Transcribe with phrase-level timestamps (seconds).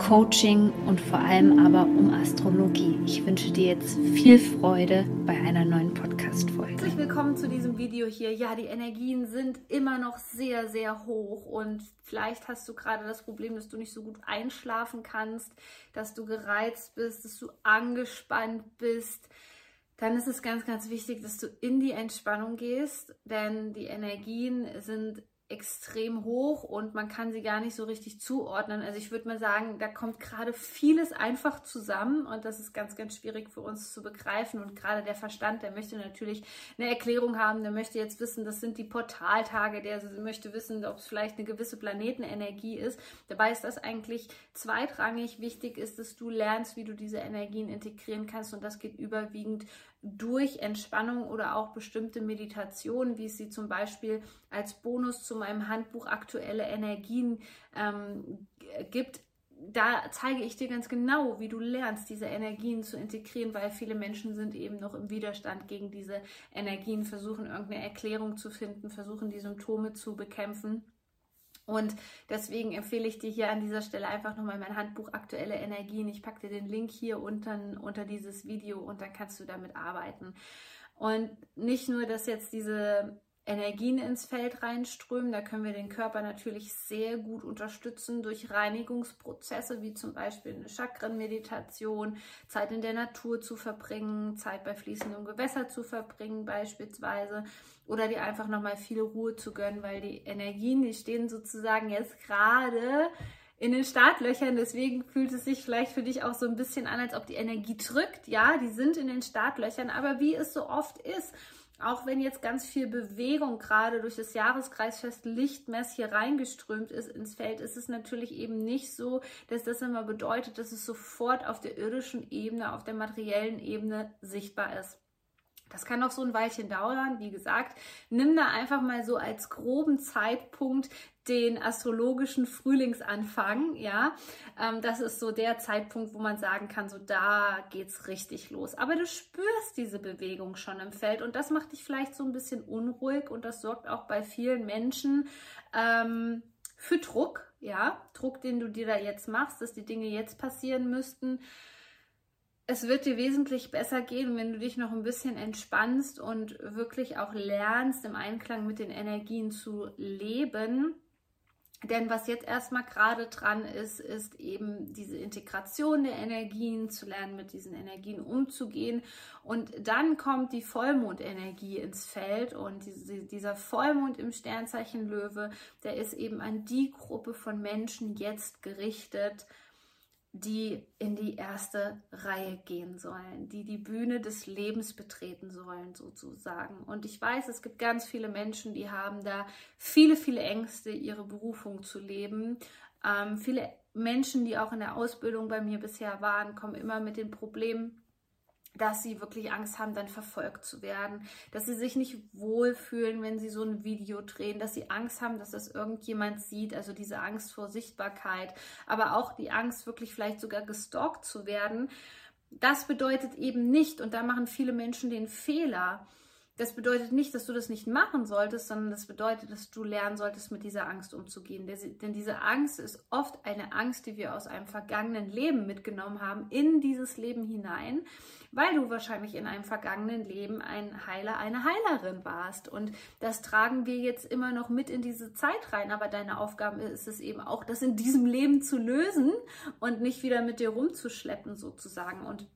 [0.00, 2.98] Coaching und vor allem aber um Astrologie.
[3.04, 6.72] Ich wünsche dir jetzt viel Freude bei einer neuen Podcast-Folge.
[6.72, 8.34] Herzlich willkommen zu diesem Video hier.
[8.34, 13.22] Ja, die Energien sind immer noch sehr, sehr hoch und vielleicht hast du gerade das
[13.22, 15.52] Problem, dass du nicht so gut einschlafen kannst,
[15.92, 19.28] dass du gereizt bist, dass du angespannt bist
[20.00, 24.66] dann ist es ganz, ganz wichtig, dass du in die Entspannung gehst, denn die Energien
[24.80, 28.82] sind extrem hoch und man kann sie gar nicht so richtig zuordnen.
[28.82, 32.94] Also ich würde mal sagen, da kommt gerade vieles einfach zusammen und das ist ganz,
[32.94, 34.62] ganz schwierig für uns zu begreifen.
[34.62, 36.44] Und gerade der Verstand, der möchte natürlich
[36.78, 40.98] eine Erklärung haben, der möchte jetzt wissen, das sind die Portaltage, der möchte wissen, ob
[40.98, 43.00] es vielleicht eine gewisse Planetenenergie ist.
[43.26, 45.40] Dabei ist das eigentlich zweitrangig.
[45.40, 49.66] Wichtig ist, dass du lernst, wie du diese Energien integrieren kannst und das geht überwiegend
[50.02, 55.68] durch Entspannung oder auch bestimmte Meditationen, wie es sie zum Beispiel als Bonus zu meinem
[55.68, 57.40] Handbuch Aktuelle Energien
[57.76, 58.46] ähm,
[58.90, 59.20] gibt.
[59.72, 63.94] Da zeige ich dir ganz genau, wie du lernst, diese Energien zu integrieren, weil viele
[63.94, 66.22] Menschen sind eben noch im Widerstand gegen diese
[66.54, 70.82] Energien, versuchen irgendeine Erklärung zu finden, versuchen die Symptome zu bekämpfen.
[71.70, 71.94] Und
[72.28, 76.08] deswegen empfehle ich dir hier an dieser Stelle einfach nochmal mein Handbuch Aktuelle Energien.
[76.08, 79.76] Ich packe dir den Link hier unter, unter dieses Video und dann kannst du damit
[79.76, 80.34] arbeiten.
[80.96, 85.32] Und nicht nur, dass jetzt diese Energien ins Feld reinströmen.
[85.32, 90.68] Da können wir den Körper natürlich sehr gut unterstützen durch Reinigungsprozesse, wie zum Beispiel eine
[90.68, 97.44] Chakrenmeditation, Zeit in der Natur zu verbringen, Zeit bei fließendem Gewässer zu verbringen beispielsweise
[97.86, 102.20] oder dir einfach nochmal viel Ruhe zu gönnen, weil die Energien, die stehen sozusagen jetzt
[102.20, 103.10] gerade
[103.58, 104.56] in den Startlöchern.
[104.56, 107.34] Deswegen fühlt es sich vielleicht für dich auch so ein bisschen an, als ob die
[107.34, 108.26] Energie drückt.
[108.26, 111.34] Ja, die sind in den Startlöchern, aber wie es so oft ist,
[111.82, 117.34] auch wenn jetzt ganz viel Bewegung gerade durch das Jahreskreisfest Lichtmess hier reingeströmt ist ins
[117.34, 121.60] Feld, ist es natürlich eben nicht so, dass das immer bedeutet, dass es sofort auf
[121.60, 124.98] der irdischen Ebene, auf der materiellen Ebene sichtbar ist.
[125.70, 127.18] Das kann noch so ein Weilchen dauern.
[127.18, 127.78] Wie gesagt,
[128.10, 130.90] nimm da einfach mal so als groben Zeitpunkt
[131.28, 133.76] den astrologischen Frühlingsanfang.
[133.76, 134.14] Ja,
[134.60, 138.74] ähm, das ist so der Zeitpunkt, wo man sagen kann, so da geht's richtig los.
[138.74, 142.32] Aber du spürst diese Bewegung schon im Feld und das macht dich vielleicht so ein
[142.32, 145.28] bisschen unruhig und das sorgt auch bei vielen Menschen
[145.72, 146.42] ähm,
[146.76, 147.46] für Druck.
[147.60, 151.40] Ja, Druck, den du dir da jetzt machst, dass die Dinge jetzt passieren müssten
[152.70, 157.18] es wird dir wesentlich besser gehen, wenn du dich noch ein bisschen entspannst und wirklich
[157.18, 160.94] auch lernst, im Einklang mit den Energien zu leben.
[161.82, 167.34] Denn was jetzt erstmal gerade dran ist, ist eben diese Integration der Energien, zu lernen,
[167.34, 169.02] mit diesen Energien umzugehen.
[169.42, 175.50] Und dann kommt die Vollmondenergie ins Feld und diese, dieser Vollmond im Sternzeichen Löwe,
[175.82, 179.46] der ist eben an die Gruppe von Menschen jetzt gerichtet,
[180.32, 186.84] die in die erste Reihe gehen sollen, die die Bühne des Lebens betreten sollen, sozusagen.
[186.84, 189.46] Und ich weiß, es gibt ganz viele Menschen, die haben da
[189.76, 192.58] viele, viele Ängste, ihre Berufung zu leben.
[193.04, 197.16] Ähm, viele Menschen, die auch in der Ausbildung bei mir bisher waren, kommen immer mit
[197.16, 198.00] den Problemen
[198.74, 203.38] dass sie wirklich Angst haben, dann verfolgt zu werden, dass sie sich nicht wohlfühlen, wenn
[203.38, 207.18] sie so ein Video drehen, dass sie Angst haben, dass das irgendjemand sieht, also diese
[207.18, 208.54] Angst vor Sichtbarkeit,
[208.86, 211.90] aber auch die Angst, wirklich vielleicht sogar gestalkt zu werden.
[212.50, 216.06] Das bedeutet eben nicht, und da machen viele Menschen den Fehler,
[216.60, 220.18] das bedeutet nicht, dass du das nicht machen solltest, sondern das bedeutet, dass du lernen
[220.18, 221.66] solltest, mit dieser Angst umzugehen.
[221.66, 226.48] Denn diese Angst ist oft eine Angst, die wir aus einem vergangenen Leben mitgenommen haben,
[226.50, 228.02] in dieses Leben hinein,
[228.52, 232.68] weil du wahrscheinlich in einem vergangenen Leben ein Heiler, eine Heilerin warst.
[232.68, 235.90] Und das tragen wir jetzt immer noch mit in diese Zeit rein.
[235.90, 239.32] Aber deine Aufgabe ist es eben auch, das in diesem Leben zu lösen
[239.78, 242.26] und nicht wieder mit dir rumzuschleppen sozusagen.
[242.26, 242.50] Und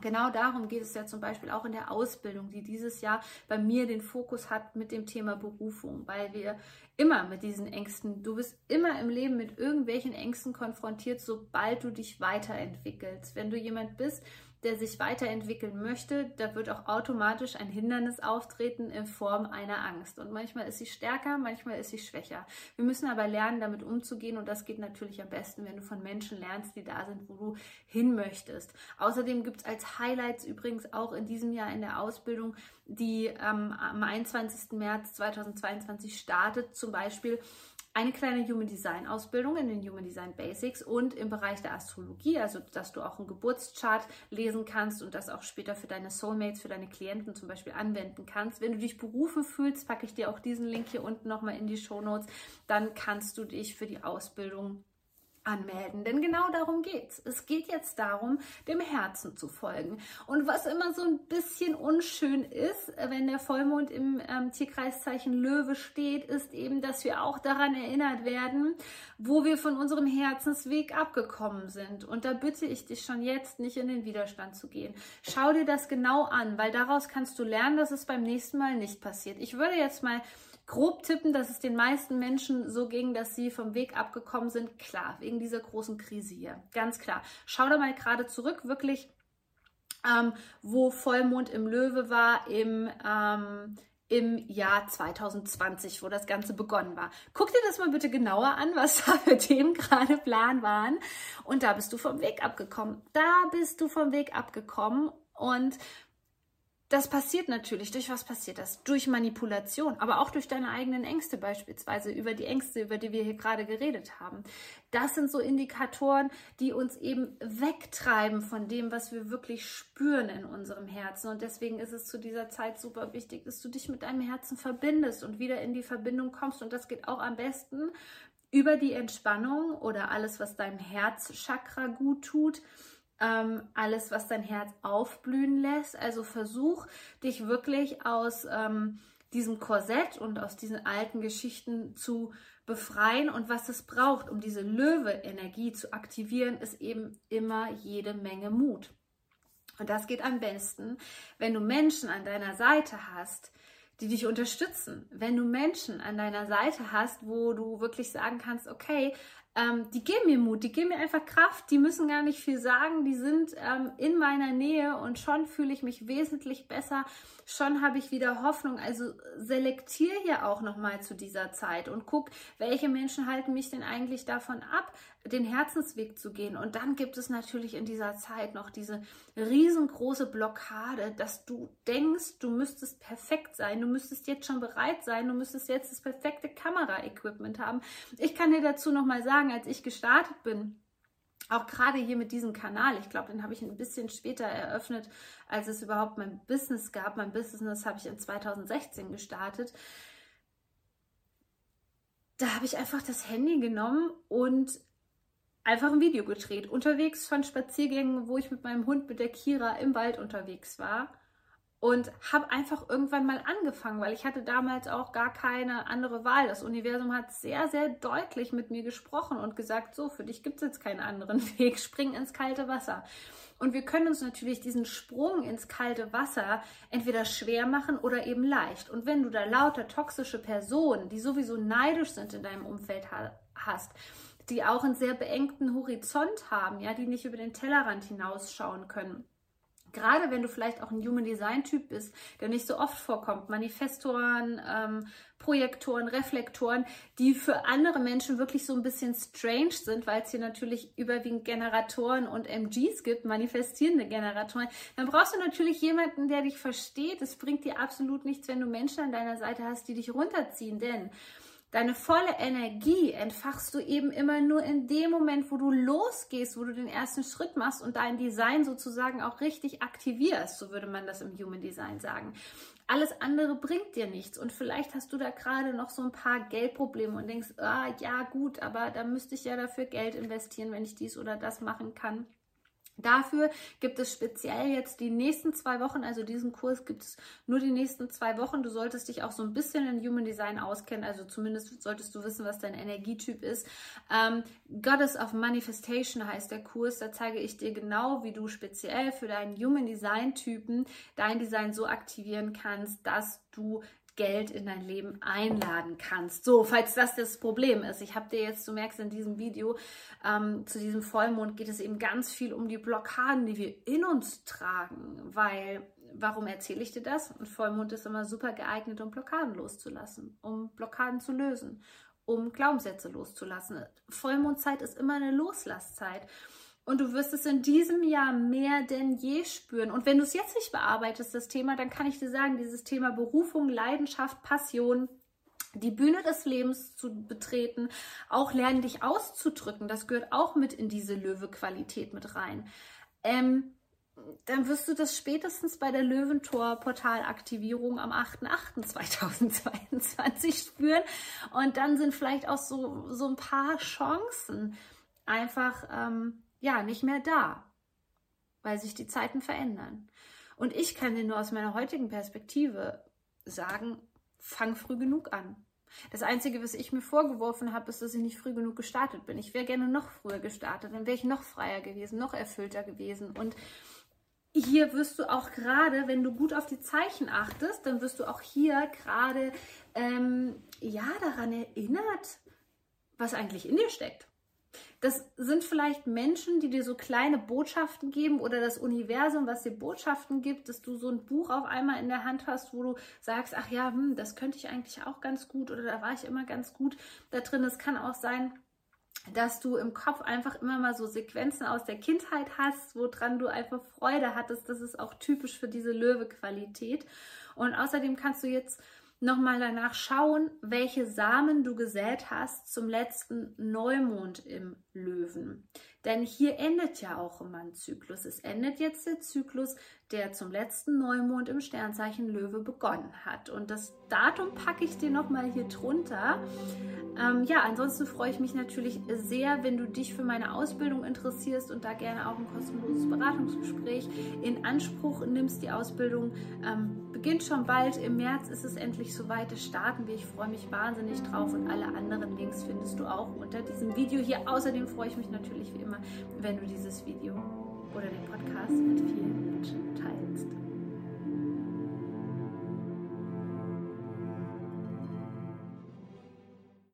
[0.00, 3.58] Genau darum geht es ja zum Beispiel auch in der Ausbildung, die dieses Jahr bei
[3.58, 6.58] mir den Fokus hat mit dem Thema Berufung, weil wir
[6.96, 11.90] immer mit diesen Ängsten, du bist immer im Leben mit irgendwelchen Ängsten konfrontiert, sobald du
[11.90, 13.34] dich weiterentwickelst.
[13.34, 14.22] Wenn du jemand bist,
[14.64, 20.18] der sich weiterentwickeln möchte, da wird auch automatisch ein Hindernis auftreten in Form einer Angst.
[20.18, 22.46] Und manchmal ist sie stärker, manchmal ist sie schwächer.
[22.76, 26.02] Wir müssen aber lernen, damit umzugehen und das geht natürlich am besten, wenn du von
[26.02, 27.56] Menschen lernst, die da sind, wo du
[27.86, 28.72] hin möchtest.
[28.98, 32.56] Außerdem gibt es als Highlights übrigens auch in diesem Jahr in der Ausbildung,
[32.86, 34.72] die ähm, am 21.
[34.72, 37.38] März 2022 startet, zum Beispiel
[37.94, 42.40] eine kleine Human Design Ausbildung in den Human Design Basics und im Bereich der Astrologie,
[42.40, 46.60] also dass du auch einen Geburtschart lesen kannst und das auch später für deine Soulmates,
[46.60, 48.60] für deine Klienten zum Beispiel anwenden kannst.
[48.60, 51.68] Wenn du dich berufen fühlst, packe ich dir auch diesen Link hier unten nochmal in
[51.68, 52.26] die Show Notes,
[52.66, 54.82] dann kannst du dich für die Ausbildung
[55.44, 56.04] anmelden.
[56.04, 57.20] Denn genau darum geht's.
[57.24, 59.98] Es geht jetzt darum, dem Herzen zu folgen.
[60.26, 65.74] Und was immer so ein bisschen unschön ist, wenn der Vollmond im ähm, Tierkreiszeichen Löwe
[65.74, 68.74] steht, ist eben, dass wir auch daran erinnert werden,
[69.18, 72.04] wo wir von unserem Herzensweg abgekommen sind.
[72.04, 74.94] Und da bitte ich dich schon jetzt nicht in den Widerstand zu gehen.
[75.22, 78.76] Schau dir das genau an, weil daraus kannst du lernen, dass es beim nächsten Mal
[78.76, 79.38] nicht passiert.
[79.40, 80.22] Ich würde jetzt mal
[80.66, 84.78] grob tippen, dass es den meisten Menschen so ging, dass sie vom Weg abgekommen sind.
[84.78, 86.62] Klar, wegen dieser großen Krise hier.
[86.72, 87.22] Ganz klar.
[87.46, 89.08] Schau da mal gerade zurück, wirklich,
[90.08, 90.32] ähm,
[90.62, 93.76] wo Vollmond im Löwe war, im, ähm,
[94.08, 97.10] im Jahr 2020, wo das Ganze begonnen war.
[97.32, 100.98] Guck dir das mal bitte genauer an, was da für Themen gerade Plan waren.
[101.44, 103.02] Und da bist du vom Weg abgekommen.
[103.12, 105.10] Da bist du vom Weg abgekommen.
[105.34, 105.76] Und
[106.94, 107.90] das passiert natürlich.
[107.90, 108.80] Durch was passiert das?
[108.84, 113.24] Durch Manipulation, aber auch durch deine eigenen Ängste beispielsweise, über die Ängste, über die wir
[113.24, 114.44] hier gerade geredet haben.
[114.92, 116.30] Das sind so Indikatoren,
[116.60, 121.32] die uns eben wegtreiben von dem, was wir wirklich spüren in unserem Herzen.
[121.32, 124.56] Und deswegen ist es zu dieser Zeit super wichtig, dass du dich mit deinem Herzen
[124.56, 126.62] verbindest und wieder in die Verbindung kommst.
[126.62, 127.90] Und das geht auch am besten
[128.52, 132.62] über die Entspannung oder alles, was deinem Herzchakra gut tut
[133.20, 135.96] ähm, alles, was dein Herz aufblühen lässt.
[135.96, 136.86] Also versuch
[137.22, 139.00] dich wirklich aus ähm,
[139.32, 142.32] diesem Korsett und aus diesen alten Geschichten zu
[142.66, 143.28] befreien.
[143.28, 148.90] Und was es braucht, um diese Löwe-Energie zu aktivieren, ist eben immer jede Menge Mut.
[149.78, 150.98] Und das geht am besten,
[151.38, 153.50] wenn du Menschen an deiner Seite hast,
[154.00, 155.06] die dich unterstützen.
[155.10, 159.14] Wenn du Menschen an deiner Seite hast, wo du wirklich sagen kannst, okay,
[159.56, 162.58] ähm, die geben mir Mut, die geben mir einfach Kraft, die müssen gar nicht viel
[162.58, 167.04] sagen, die sind ähm, in meiner Nähe und schon fühle ich mich wesentlich besser,
[167.46, 168.78] schon habe ich wieder Hoffnung.
[168.80, 173.84] Also selektiere hier auch nochmal zu dieser Zeit und guck, welche Menschen halten mich denn
[173.84, 174.92] eigentlich davon ab,
[175.26, 176.56] den Herzensweg zu gehen.
[176.56, 179.02] Und dann gibt es natürlich in dieser Zeit noch diese
[179.36, 185.26] riesengroße Blockade, dass du denkst, du müsstest perfekt sein, du müsstest jetzt schon bereit sein,
[185.26, 187.80] du müsstest jetzt das perfekte Kameraequipment haben.
[188.18, 190.78] Ich kann dir dazu nochmal sagen, als ich gestartet bin,
[191.48, 195.08] auch gerade hier mit diesem Kanal, ich glaube, den habe ich ein bisschen später eröffnet,
[195.46, 197.16] als es überhaupt mein Business gab.
[197.16, 199.72] Mein Business habe ich in 2016 gestartet.
[202.38, 204.80] Da habe ich einfach das Handy genommen und
[205.64, 206.68] einfach ein Video gedreht.
[206.68, 211.08] Unterwegs von Spaziergängen, wo ich mit meinem Hund, mit der Kira im Wald unterwegs war.
[211.80, 216.48] Und habe einfach irgendwann mal angefangen, weil ich hatte damals auch gar keine andere Wahl.
[216.48, 220.56] Das Universum hat sehr, sehr deutlich mit mir gesprochen und gesagt, so, für dich gibt
[220.56, 223.04] es jetzt keinen anderen Weg, spring ins kalte Wasser.
[223.58, 228.44] Und wir können uns natürlich diesen Sprung ins kalte Wasser entweder schwer machen oder eben
[228.44, 228.88] leicht.
[228.88, 233.08] Und wenn du da lauter toxische Personen, die sowieso neidisch sind in deinem Umfeld
[233.54, 233.92] hast,
[234.50, 239.24] die auch einen sehr beengten Horizont haben, ja, die nicht über den Tellerrand hinausschauen können.
[239.94, 243.48] Gerade wenn du vielleicht auch ein Human Design Typ bist, der nicht so oft vorkommt,
[243.48, 245.06] Manifestoren, ähm,
[245.38, 246.84] Projektoren, Reflektoren,
[247.18, 251.44] die für andere Menschen wirklich so ein bisschen strange sind, weil es hier natürlich überwiegend
[251.44, 257.22] Generatoren und MGs gibt, manifestierende Generatoren, dann brauchst du natürlich jemanden, der dich versteht.
[257.22, 260.80] Es bringt dir absolut nichts, wenn du Menschen an deiner Seite hast, die dich runterziehen,
[260.80, 261.10] denn
[261.74, 266.62] Deine volle Energie entfachst du eben immer nur in dem Moment, wo du losgehst, wo
[266.62, 271.04] du den ersten Schritt machst und dein Design sozusagen auch richtig aktivierst, so würde man
[271.04, 272.32] das im Human Design sagen.
[272.86, 276.48] Alles andere bringt dir nichts und vielleicht hast du da gerade noch so ein paar
[276.48, 280.84] Geldprobleme und denkst, ah, ja gut, aber da müsste ich ja dafür Geld investieren, wenn
[280.84, 282.28] ich dies oder das machen kann.
[282.96, 287.58] Dafür gibt es speziell jetzt die nächsten zwei Wochen, also diesen Kurs gibt es nur
[287.58, 288.62] die nächsten zwei Wochen.
[288.62, 292.22] Du solltest dich auch so ein bisschen in Human Design auskennen, also zumindest solltest du
[292.22, 293.66] wissen, was dein Energietyp ist.
[294.10, 294.44] Ähm,
[294.80, 296.98] Goddess of Manifestation heißt der Kurs.
[296.98, 300.86] Da zeige ich dir genau, wie du speziell für deinen Human Design Typen
[301.16, 303.82] dein Design so aktivieren kannst, dass du
[304.16, 306.44] Geld in dein Leben einladen kannst.
[306.44, 308.00] So, falls das das Problem ist.
[308.00, 309.76] Ich habe dir jetzt, du merkst in diesem Video,
[310.24, 314.04] ähm, zu diesem Vollmond geht es eben ganz viel um die Blockaden, die wir in
[314.04, 315.20] uns tragen.
[315.34, 317.32] Weil, warum erzähle ich dir das?
[317.32, 321.82] Und Vollmond ist immer super geeignet, um Blockaden loszulassen, um Blockaden zu lösen,
[322.24, 323.84] um Glaubenssätze loszulassen.
[324.08, 326.26] Vollmondzeit ist immer eine Loslastzeit.
[326.84, 329.90] Und du wirst es in diesem Jahr mehr denn je spüren.
[329.90, 332.84] Und wenn du es jetzt nicht bearbeitest, das Thema, dann kann ich dir sagen, dieses
[332.84, 335.08] Thema Berufung, Leidenschaft, Passion,
[335.74, 337.88] die Bühne des Lebens zu betreten,
[338.28, 342.68] auch lernen, dich auszudrücken, das gehört auch mit in diese Löwe-Qualität mit rein.
[343.24, 343.74] Ähm,
[344.44, 351.02] dann wirst du das spätestens bei der Löwentor-Portalaktivierung am 8.8.2022 spüren.
[351.52, 354.76] Und dann sind vielleicht auch so, so ein paar Chancen
[355.26, 357.70] einfach ähm, ja nicht mehr da,
[358.62, 360.08] weil sich die Zeiten verändern.
[360.56, 363.04] Und ich kann dir nur aus meiner heutigen Perspektive
[363.44, 363.98] sagen,
[364.38, 365.56] fang früh genug an.
[366.10, 369.38] Das Einzige, was ich mir vorgeworfen habe, ist, dass ich nicht früh genug gestartet bin.
[369.38, 373.36] Ich wäre gerne noch früher gestartet, dann wäre ich noch freier gewesen, noch erfüllter gewesen.
[373.36, 373.54] Und
[374.54, 378.24] hier wirst du auch gerade, wenn du gut auf die Zeichen achtest, dann wirst du
[378.24, 379.52] auch hier gerade
[379.94, 382.38] ähm, ja daran erinnert,
[383.18, 384.26] was eigentlich in dir steckt.
[385.04, 389.70] Das sind vielleicht Menschen, die dir so kleine Botschaften geben oder das Universum, was dir
[389.70, 392.94] Botschaften gibt, dass du so ein Buch auf einmal in der Hand hast, wo du
[393.20, 396.24] sagst, ach ja, hm, das könnte ich eigentlich auch ganz gut oder da war ich
[396.24, 396.96] immer ganz gut
[397.32, 397.62] da drin.
[397.64, 398.58] Es kann auch sein,
[399.34, 403.46] dass du im Kopf einfach immer mal so Sequenzen aus der Kindheit hast, woran du
[403.46, 404.70] einfach Freude hattest.
[404.70, 407.04] Das ist auch typisch für diese Löwe-Qualität.
[407.56, 408.80] Und außerdem kannst du jetzt
[409.24, 415.68] nochmal danach schauen, welche Samen du gesät hast zum letzten Neumond im Löwen.
[416.04, 418.24] Denn hier endet ja auch immer ein Zyklus.
[418.24, 419.76] Es endet jetzt der Zyklus,
[420.10, 423.48] der zum letzten Neumond im Sternzeichen Löwe begonnen hat.
[423.48, 426.38] Und das Datum packe ich dir nochmal hier drunter.
[427.18, 431.70] Ähm, ja, ansonsten freue ich mich natürlich sehr, wenn du dich für meine Ausbildung interessierst
[431.70, 434.08] und da gerne auch ein kostenloses Beratungsgespräch
[434.42, 435.62] in Anspruch nimmst.
[435.62, 436.32] Die Ausbildung
[436.64, 437.96] ähm, beginnt schon bald.
[437.96, 439.50] Im März ist es endlich soweit.
[439.52, 440.14] Es starten wir.
[440.14, 444.20] Ich freue mich wahnsinnig drauf und alle anderen Links findest du auch unter diesem Video
[444.20, 444.40] hier.
[444.46, 445.78] Außerdem freue ich mich natürlich wie
[446.40, 447.34] wenn du dieses Video
[447.94, 450.63] oder den Podcast mit vielen Menschen teilst.